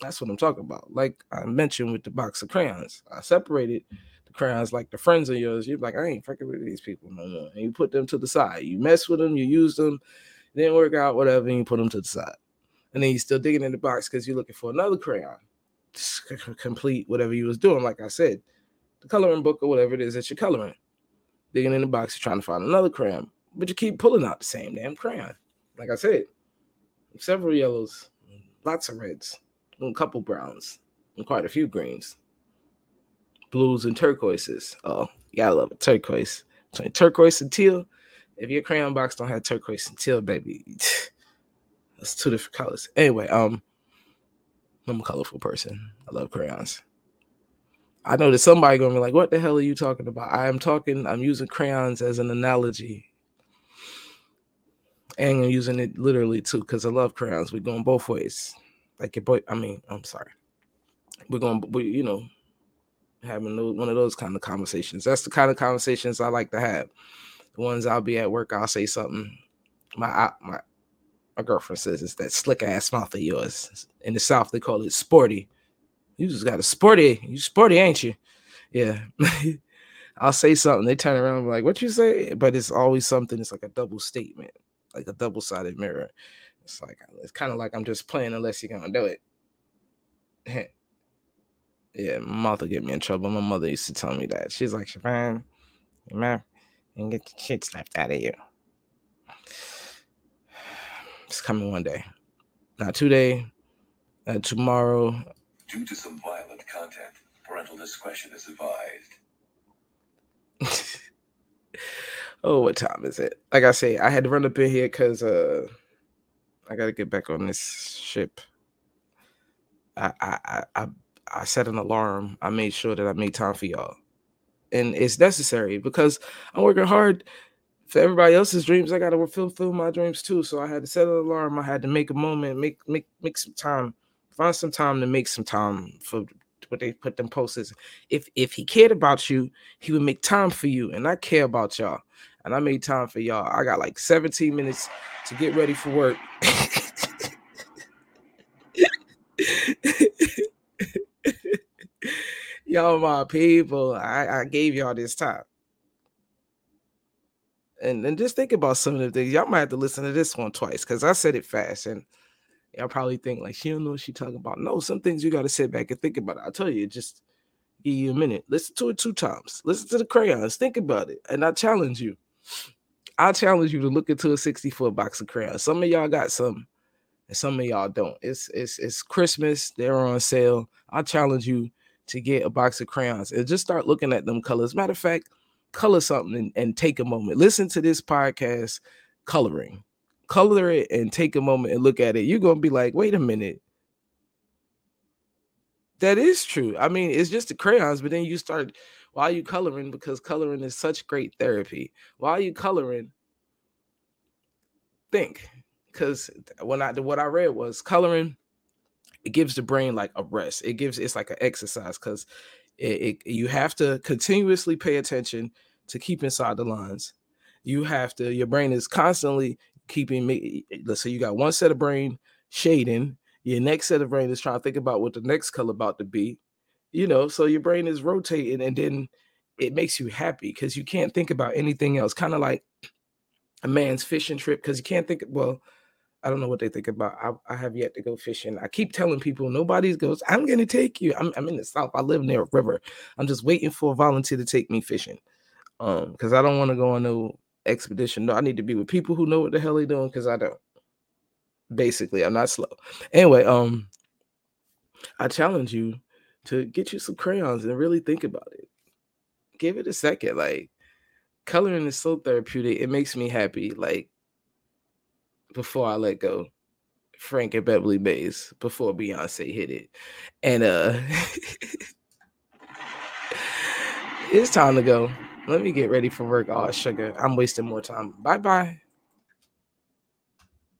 That's 0.00 0.20
what 0.20 0.30
I'm 0.30 0.36
talking 0.36 0.64
about. 0.64 0.94
Like 0.94 1.24
I 1.32 1.44
mentioned 1.44 1.92
with 1.92 2.04
the 2.04 2.10
box 2.10 2.42
of 2.42 2.48
crayons, 2.48 3.02
I 3.14 3.20
separated 3.20 3.84
the 4.26 4.32
crayons 4.32 4.72
like 4.72 4.90
the 4.90 4.98
friends 4.98 5.28
of 5.28 5.36
yours. 5.36 5.66
You're 5.66 5.78
like, 5.78 5.96
I 5.96 6.06
ain't 6.06 6.24
fucking 6.24 6.46
with 6.46 6.64
these 6.64 6.80
people 6.80 7.10
no 7.10 7.26
more. 7.26 7.50
And 7.52 7.62
you 7.62 7.72
put 7.72 7.90
them 7.90 8.06
to 8.06 8.18
the 8.18 8.26
side. 8.26 8.62
You 8.62 8.78
mess 8.78 9.08
with 9.08 9.18
them, 9.18 9.36
you 9.36 9.44
use 9.44 9.74
them, 9.74 10.00
didn't 10.54 10.74
work 10.74 10.94
out, 10.94 11.16
whatever, 11.16 11.48
and 11.48 11.58
you 11.58 11.64
put 11.64 11.78
them 11.78 11.88
to 11.90 12.00
the 12.00 12.08
side. 12.08 12.36
And 12.94 13.02
then 13.02 13.10
you're 13.10 13.18
still 13.18 13.38
digging 13.38 13.62
in 13.62 13.72
the 13.72 13.78
box 13.78 14.08
because 14.08 14.26
you're 14.26 14.36
looking 14.36 14.54
for 14.54 14.70
another 14.70 14.96
crayon 14.96 15.36
to 15.92 16.54
complete 16.54 17.08
whatever 17.08 17.34
you 17.34 17.46
was 17.46 17.58
doing. 17.58 17.82
Like 17.82 18.00
I 18.00 18.08
said, 18.08 18.40
the 19.00 19.08
coloring 19.08 19.42
book 19.42 19.58
or 19.62 19.68
whatever 19.68 19.94
it 19.94 20.00
is 20.00 20.14
that 20.14 20.28
you're 20.30 20.36
coloring. 20.36 20.74
Digging 21.52 21.74
in 21.74 21.80
the 21.80 21.86
box, 21.86 22.16
you're 22.16 22.22
trying 22.22 22.40
to 22.40 22.44
find 22.44 22.64
another 22.64 22.90
crayon, 22.90 23.30
but 23.54 23.68
you 23.68 23.74
keep 23.74 23.98
pulling 23.98 24.24
out 24.24 24.40
the 24.40 24.44
same 24.46 24.74
damn 24.74 24.94
crayon. 24.94 25.34
Like 25.78 25.90
I 25.90 25.96
said, 25.96 26.24
several 27.18 27.54
yellows, 27.54 28.10
lots 28.64 28.88
of 28.88 28.98
reds, 28.98 29.38
a 29.80 29.92
couple 29.92 30.20
browns, 30.20 30.78
and 31.16 31.26
quite 31.26 31.44
a 31.44 31.48
few 31.48 31.66
greens, 31.66 32.16
blues 33.50 33.84
and 33.84 33.96
turquoises. 33.96 34.76
Oh, 34.84 35.08
you 35.32 35.38
gotta 35.38 35.54
love 35.54 35.72
it. 35.72 35.80
Turquoise. 35.80 36.44
Between 36.72 36.92
turquoise 36.92 37.40
and 37.40 37.50
teal. 37.50 37.84
If 38.36 38.48
your 38.48 38.62
crayon 38.62 38.94
box 38.94 39.16
don't 39.16 39.28
have 39.28 39.42
turquoise 39.42 39.88
and 39.88 39.98
teal, 39.98 40.20
baby, 40.20 40.64
that's 41.98 42.14
two 42.14 42.30
different 42.30 42.54
colors. 42.54 42.88
Anyway, 42.96 43.28
um, 43.28 43.60
I'm 44.86 45.00
a 45.00 45.04
colorful 45.04 45.38
person. 45.38 45.90
I 46.08 46.14
love 46.14 46.30
crayons. 46.30 46.82
I 48.04 48.16
know 48.16 48.30
that 48.30 48.38
somebody 48.38 48.78
gonna 48.78 48.94
be 48.94 49.00
like, 49.00 49.14
"What 49.14 49.30
the 49.30 49.38
hell 49.40 49.58
are 49.58 49.62
you 49.62 49.74
talking 49.74 50.08
about?" 50.08 50.32
I 50.32 50.48
am 50.48 50.58
talking. 50.58 51.06
I'm 51.06 51.22
using 51.22 51.46
crayons 51.46 52.02
as 52.02 52.18
an 52.18 52.30
analogy, 52.30 53.06
and 55.18 55.44
I'm 55.44 55.50
using 55.50 55.78
it 55.80 55.98
literally 55.98 56.40
too 56.42 56.60
because 56.60 56.86
I 56.86 56.90
love 56.90 57.14
crayons. 57.14 57.52
We're 57.52 57.60
going 57.60 57.84
both 57.84 58.08
ways. 58.08 58.54
Like 58.98 59.16
your 59.16 59.24
boy. 59.24 59.40
I 59.48 59.54
mean, 59.54 59.82
I'm 59.88 60.04
sorry. 60.04 60.30
We're 61.28 61.38
going. 61.40 61.62
We, 61.70 61.84
you 61.84 62.02
know, 62.02 62.24
having 63.22 63.56
one 63.76 63.88
of 63.88 63.96
those 63.96 64.14
kind 64.14 64.36
of 64.36 64.42
conversations. 64.42 65.04
That's 65.04 65.22
the 65.22 65.30
kind 65.30 65.50
of 65.50 65.56
conversations 65.56 66.20
I 66.20 66.28
like 66.28 66.50
to 66.52 66.60
have. 66.60 66.88
The 67.54 67.62
ones 67.62 67.86
I'll 67.86 68.00
be 68.00 68.18
at 68.18 68.30
work. 68.30 68.52
I'll 68.52 68.66
say 68.68 68.86
something. 68.86 69.38
My 69.96 70.30
my 70.40 70.60
my 71.36 71.42
girlfriend 71.42 71.78
says 71.80 72.02
it's 72.02 72.14
that 72.16 72.32
slick 72.32 72.62
ass 72.62 72.92
mouth 72.92 73.14
of 73.14 73.20
yours. 73.20 73.86
In 74.02 74.14
the 74.14 74.20
South, 74.20 74.50
they 74.50 74.60
call 74.60 74.82
it 74.82 74.92
sporty. 74.92 75.48
You 76.20 76.28
just 76.28 76.44
got 76.44 76.60
a 76.60 76.62
sporty. 76.62 77.18
You 77.26 77.38
sporty, 77.38 77.78
ain't 77.78 78.02
you? 78.02 78.14
Yeah. 78.72 79.00
I'll 80.18 80.34
say 80.34 80.54
something. 80.54 80.84
They 80.84 80.94
turn 80.94 81.18
around 81.18 81.46
like, 81.46 81.64
"What 81.64 81.80
you 81.80 81.88
say?" 81.88 82.34
But 82.34 82.54
it's 82.54 82.70
always 82.70 83.06
something. 83.06 83.40
It's 83.40 83.52
like 83.52 83.62
a 83.62 83.68
double 83.68 83.98
statement, 83.98 84.50
like 84.94 85.08
a 85.08 85.14
double 85.14 85.40
sided 85.40 85.78
mirror. 85.78 86.10
It's 86.62 86.82
like 86.82 86.98
it's 87.22 87.32
kind 87.32 87.50
of 87.50 87.56
like 87.56 87.74
I'm 87.74 87.86
just 87.86 88.06
playing 88.06 88.34
unless 88.34 88.62
you're 88.62 88.78
gonna 88.78 88.92
do 88.92 89.06
it. 89.06 89.22
yeah, 91.94 92.18
my 92.18 92.50
mother 92.50 92.66
get 92.66 92.84
me 92.84 92.92
in 92.92 93.00
trouble. 93.00 93.30
My 93.30 93.40
mother 93.40 93.70
used 93.70 93.86
to 93.86 93.94
tell 93.94 94.14
me 94.14 94.26
that. 94.26 94.52
She's 94.52 94.74
like, 94.74 94.88
"Shaban, 94.88 95.42
man, 96.12 96.42
and 96.96 97.10
get 97.10 97.24
the 97.24 97.32
shit 97.38 97.64
slapped 97.64 97.96
out 97.96 98.10
of 98.10 98.20
you." 98.20 98.34
It's 101.28 101.40
coming 101.40 101.72
one 101.72 101.82
day, 101.82 102.04
not 102.78 102.94
today, 102.94 103.46
uh, 104.26 104.40
tomorrow. 104.40 105.24
Due 105.70 105.84
to 105.86 105.94
some 105.94 106.20
violent 106.20 106.66
content, 106.66 107.14
parental 107.46 107.76
discretion 107.76 108.32
is 108.34 108.48
advised. 108.48 109.30
oh, 112.44 112.60
what 112.62 112.76
time 112.76 113.02
is 113.04 113.18
it? 113.18 113.34
Like 113.52 113.64
I 113.64 113.70
say, 113.70 113.98
I 113.98 114.10
had 114.10 114.24
to 114.24 114.30
run 114.30 114.44
up 114.44 114.58
in 114.58 114.70
here 114.70 114.86
because 114.86 115.22
uh, 115.22 115.66
I 116.68 116.76
got 116.76 116.86
to 116.86 116.92
get 116.92 117.10
back 117.10 117.30
on 117.30 117.46
this 117.46 117.98
ship. 118.00 118.40
I, 119.96 120.12
I 120.20 120.64
I 120.74 120.86
I 121.32 121.44
set 121.44 121.68
an 121.68 121.78
alarm. 121.78 122.38
I 122.42 122.50
made 122.50 122.72
sure 122.72 122.94
that 122.94 123.06
I 123.06 123.12
made 123.12 123.34
time 123.34 123.54
for 123.54 123.66
y'all, 123.66 123.96
and 124.72 124.94
it's 124.94 125.18
necessary 125.18 125.78
because 125.78 126.18
I'm 126.54 126.62
working 126.62 126.86
hard 126.86 127.24
for 127.86 128.00
everybody 128.00 128.34
else's 128.34 128.64
dreams. 128.64 128.92
I 128.92 128.98
got 128.98 129.10
to 129.10 129.26
fulfill 129.26 129.72
my 129.72 129.90
dreams 129.90 130.22
too. 130.22 130.42
So 130.42 130.60
I 130.60 130.68
had 130.68 130.82
to 130.82 130.86
set 130.88 131.06
an 131.08 131.14
alarm. 131.14 131.58
I 131.58 131.62
had 131.62 131.82
to 131.82 131.88
make 131.88 132.10
a 132.10 132.14
moment, 132.14 132.58
make 132.58 132.78
make 132.88 133.06
make 133.22 133.38
some 133.38 133.54
time, 133.54 133.94
find 134.40 134.56
some 134.56 134.70
time 134.70 135.00
to 135.02 135.06
make 135.06 135.28
some 135.28 135.44
time 135.44 135.92
for 136.02 136.24
what 136.68 136.80
they 136.80 136.94
put 136.94 137.18
them 137.18 137.28
posters. 137.28 137.74
If 138.08 138.26
if 138.36 138.54
he 138.54 138.64
cared 138.64 138.90
about 138.90 139.28
you, 139.28 139.50
he 139.80 139.92
would 139.92 140.00
make 140.00 140.22
time 140.22 140.48
for 140.48 140.66
you. 140.66 140.90
And 140.92 141.06
I 141.06 141.16
care 141.16 141.44
about 141.44 141.78
y'all. 141.78 141.98
and 142.46 142.54
I 142.54 142.58
made 142.58 142.82
time 142.82 143.06
for 143.08 143.20
y'all. 143.20 143.46
I 143.46 143.64
got 143.64 143.78
like 143.78 143.98
17 143.98 144.56
minutes 144.56 144.88
to 145.26 145.34
get 145.34 145.54
ready 145.54 145.74
for 145.74 145.90
work. 145.90 146.16
y'all, 152.64 152.98
my 152.98 153.24
people, 153.24 153.94
I, 153.94 154.40
I 154.40 154.44
gave 154.46 154.74
y'all 154.74 154.94
this 154.94 155.14
time. 155.14 155.42
And, 157.82 158.06
and 158.06 158.16
just 158.16 158.36
think 158.36 158.52
about 158.52 158.78
some 158.78 158.94
of 158.94 159.00
the 159.00 159.10
things. 159.10 159.34
Y'all 159.34 159.44
might 159.44 159.58
have 159.60 159.68
to 159.68 159.76
listen 159.76 160.04
to 160.04 160.12
this 160.12 160.34
one 160.34 160.52
twice 160.52 160.82
because 160.82 161.04
I 161.04 161.12
said 161.12 161.34
it 161.34 161.44
fast. 161.44 161.84
And 161.84 162.06
y'all 162.76 162.88
probably 162.88 163.16
think 163.16 163.40
like 163.40 163.54
she 163.54 163.70
don't 163.70 163.84
know 163.84 163.92
what 163.92 164.00
she 164.00 164.12
talking 164.12 164.36
about. 164.36 164.58
No, 164.58 164.80
some 164.80 165.00
things 165.00 165.24
you 165.24 165.30
got 165.30 165.42
to 165.42 165.48
sit 165.48 165.70
back 165.70 165.90
and 165.90 166.00
think 166.00 166.16
about 166.16 166.36
it. 166.36 166.42
I 166.46 166.50
tell 166.50 166.70
you, 166.70 166.86
just 166.86 167.22
give 167.82 167.94
you 167.94 168.10
a 168.10 168.14
minute. 168.14 168.44
Listen 168.48 168.74
to 168.76 168.90
it 168.90 168.98
two 168.98 169.12
times. 169.12 169.62
Listen 169.64 169.88
to 169.88 169.98
the 169.98 170.04
crayons. 170.04 170.56
Think 170.56 170.76
about 170.76 171.10
it. 171.10 171.18
And 171.28 171.44
I 171.44 171.52
challenge 171.52 172.00
you. 172.00 172.16
I 173.18 173.32
challenge 173.32 173.72
you 173.72 173.80
to 173.82 173.88
look 173.88 174.08
into 174.08 174.32
a 174.32 174.38
60 174.38 174.70
foot 174.70 174.94
box 174.94 175.20
of 175.20 175.26
crayons. 175.26 175.62
Some 175.62 175.82
of 175.82 175.88
y'all 175.88 176.08
got 176.08 176.32
some, 176.32 176.66
and 177.28 177.36
some 177.36 177.58
of 177.60 177.66
y'all 177.66 177.88
don't. 177.88 178.16
It's 178.22 178.48
it's 178.50 178.78
it's 178.78 179.02
Christmas. 179.02 179.70
They're 179.70 179.98
on 179.98 180.20
sale. 180.20 180.68
I 180.88 181.02
challenge 181.02 181.46
you 181.46 181.70
to 182.06 182.20
get 182.20 182.44
a 182.44 182.50
box 182.50 182.80
of 182.80 182.86
crayons 182.86 183.30
and 183.30 183.46
just 183.46 183.62
start 183.64 183.86
looking 183.86 184.12
at 184.12 184.26
them 184.26 184.42
colors. 184.42 184.74
Matter 184.74 184.92
of 184.92 184.98
fact, 184.98 185.28
color 185.72 186.00
something 186.00 186.34
and, 186.34 186.52
and 186.56 186.76
take 186.76 186.98
a 186.98 187.04
moment. 187.04 187.38
Listen 187.38 187.68
to 187.68 187.80
this 187.80 188.00
podcast, 188.00 188.80
coloring. 189.26 189.84
Color 190.30 190.70
it 190.70 190.90
and 190.90 191.12
take 191.12 191.36
a 191.36 191.42
moment 191.42 191.74
and 191.74 191.82
look 191.82 192.00
at 192.00 192.16
it. 192.16 192.22
You're 192.22 192.38
gonna 192.38 192.60
be 192.60 192.70
like, 192.70 192.94
wait 192.94 193.14
a 193.14 193.18
minute. 193.18 193.60
That 195.98 196.16
is 196.16 196.44
true. 196.44 196.74
I 196.78 196.88
mean, 196.88 197.10
it's 197.10 197.28
just 197.28 197.48
the 197.48 197.54
crayons, 197.54 198.00
but 198.00 198.10
then 198.10 198.24
you 198.24 198.38
start 198.38 198.72
why 199.12 199.24
are 199.24 199.32
you 199.32 199.42
coloring? 199.42 199.90
Because 199.90 200.20
coloring 200.20 200.62
is 200.62 200.76
such 200.76 201.06
great 201.06 201.34
therapy. 201.38 201.92
Why 202.18 202.30
are 202.30 202.40
you 202.40 202.54
coloring? 202.54 203.10
Think. 205.10 205.48
Because 205.90 206.30
when 206.62 206.80
I 206.80 206.92
what 206.92 207.18
I 207.18 207.24
read 207.24 207.50
was 207.50 207.82
coloring, 207.82 208.36
it 209.24 209.30
gives 209.30 209.56
the 209.56 209.62
brain 209.62 209.94
like 209.94 210.12
a 210.14 210.22
rest. 210.22 210.62
It 210.64 210.74
gives 210.74 210.98
it's 210.98 211.16
like 211.16 211.30
an 211.30 211.36
exercise 211.40 211.98
because 211.98 212.26
it, 212.78 213.02
it, 213.02 213.26
you 213.26 213.48
have 213.48 213.74
to 213.76 213.98
continuously 214.04 214.76
pay 214.76 214.96
attention 214.96 215.50
to 215.88 215.98
keep 215.98 216.22
inside 216.22 216.56
the 216.56 216.64
lines. 216.64 217.12
You 217.62 217.84
have 217.84 218.14
to, 218.14 218.32
your 218.32 218.46
brain 218.46 218.72
is 218.72 218.88
constantly 218.88 219.58
keeping 219.90 220.26
me. 220.26 220.64
Let's 220.84 221.02
say 221.02 221.10
you 221.10 221.18
got 221.18 221.36
one 221.36 221.52
set 221.52 221.70
of 221.70 221.78
brain 221.78 222.18
shading, 222.48 223.16
your 223.44 223.60
next 223.60 223.88
set 223.88 224.02
of 224.02 224.10
brain 224.10 224.30
is 224.30 224.40
trying 224.40 224.58
to 224.58 224.62
think 224.62 224.76
about 224.76 225.00
what 225.00 225.14
the 225.14 225.20
next 225.20 225.50
color 225.50 225.70
about 225.70 225.98
to 225.98 226.04
be. 226.04 226.38
You 226.92 227.06
know, 227.06 227.28
so 227.28 227.44
your 227.44 227.60
brain 227.60 227.86
is 227.86 228.02
rotating 228.02 228.60
and 228.62 228.76
then 228.76 229.08
it 229.58 229.74
makes 229.74 230.00
you 230.00 230.08
happy 230.08 230.48
because 230.48 230.76
you 230.76 230.84
can't 230.84 231.14
think 231.14 231.30
about 231.30 231.52
anything 231.54 231.98
else. 231.98 232.14
Kind 232.14 232.34
of 232.34 232.40
like 232.40 232.64
a 233.62 233.68
man's 233.68 234.02
fishing 234.02 234.38
trip 234.38 234.60
because 234.60 234.78
you 234.78 234.84
can't 234.84 235.06
think, 235.06 235.22
well, 235.28 235.60
I 236.22 236.28
don't 236.28 236.40
know 236.40 236.48
what 236.48 236.58
they 236.58 236.68
think 236.68 236.88
about. 236.88 237.14
I, 237.22 237.54
I, 237.54 237.56
have 237.56 237.76
yet 237.76 237.94
to 237.94 238.02
go 238.02 238.16
fishing. 238.16 238.58
I 238.58 238.68
keep 238.68 238.92
telling 238.92 239.20
people 239.20 239.48
nobody 239.48 239.96
goes. 239.96 240.22
I'm 240.28 240.44
gonna 240.44 240.66
take 240.66 241.00
you. 241.00 241.14
I'm, 241.18 241.32
I'm 241.36 241.48
in 241.48 241.56
the 241.56 241.64
south. 241.64 241.92
I 241.94 242.02
live 242.02 242.22
near 242.22 242.42
a 242.42 242.48
river. 242.52 242.80
I'm 243.16 243.26
just 243.26 243.42
waiting 243.42 243.70
for 243.70 243.92
a 243.92 243.96
volunteer 243.96 244.36
to 244.36 244.44
take 244.44 244.70
me 244.70 244.82
fishing. 244.82 245.18
Um, 245.78 246.12
because 246.12 246.34
I 246.34 246.42
don't 246.42 246.58
want 246.58 246.70
to 246.70 246.76
go 246.76 246.90
on 246.90 247.04
no 247.04 247.38
expedition. 247.66 248.26
No, 248.26 248.34
I 248.34 248.40
need 248.40 248.56
to 248.56 248.62
be 248.62 248.74
with 248.74 248.88
people 248.88 249.14
who 249.14 249.26
know 249.26 249.40
what 249.40 249.52
the 249.52 249.60
hell 249.60 249.74
they're 249.74 249.86
doing. 249.86 250.08
Because 250.08 250.26
I 250.26 250.36
don't. 250.36 250.58
Basically, 251.74 252.24
I'm 252.24 252.32
not 252.32 252.50
slow. 252.50 252.66
Anyway, 253.12 253.44
um, 253.44 253.88
I 255.18 255.28
challenge 255.28 255.72
you 255.72 256.00
to 256.46 256.64
get 256.64 256.92
you 256.92 256.98
some 256.98 257.14
crayons 257.14 257.64
and 257.64 257.76
really 257.76 258.00
think 258.00 258.24
about 258.24 258.48
it. 258.52 258.68
Give 259.58 259.76
it 259.76 259.86
a 259.86 259.92
second. 259.92 260.36
Like 260.36 260.70
coloring 261.46 261.86
is 261.86 261.96
so 261.96 262.16
therapeutic. 262.16 262.80
It 262.80 262.88
makes 262.88 263.14
me 263.16 263.28
happy. 263.28 263.70
Like 263.70 264.08
before 265.54 265.86
I 265.86 265.96
let 265.96 266.20
go. 266.20 266.46
Frank 267.18 267.54
and 267.54 267.66
Beverly 267.66 267.98
Maze 267.98 268.52
before 268.60 268.94
Beyonce 268.96 269.52
hit 269.52 269.70
it. 269.70 269.90
And 270.42 270.62
uh 270.62 270.98
it's 274.32 274.50
time 274.50 274.76
to 274.76 274.82
go. 274.82 275.10
Let 275.46 275.62
me 275.62 275.72
get 275.72 275.90
ready 275.90 276.08
for 276.08 276.24
work. 276.24 276.48
Oh 276.48 276.70
sugar. 276.70 277.14
I'm 277.18 277.36
wasting 277.36 277.66
more 277.66 277.80
time. 277.80 278.14
Bye 278.18 278.38
bye. 278.38 278.80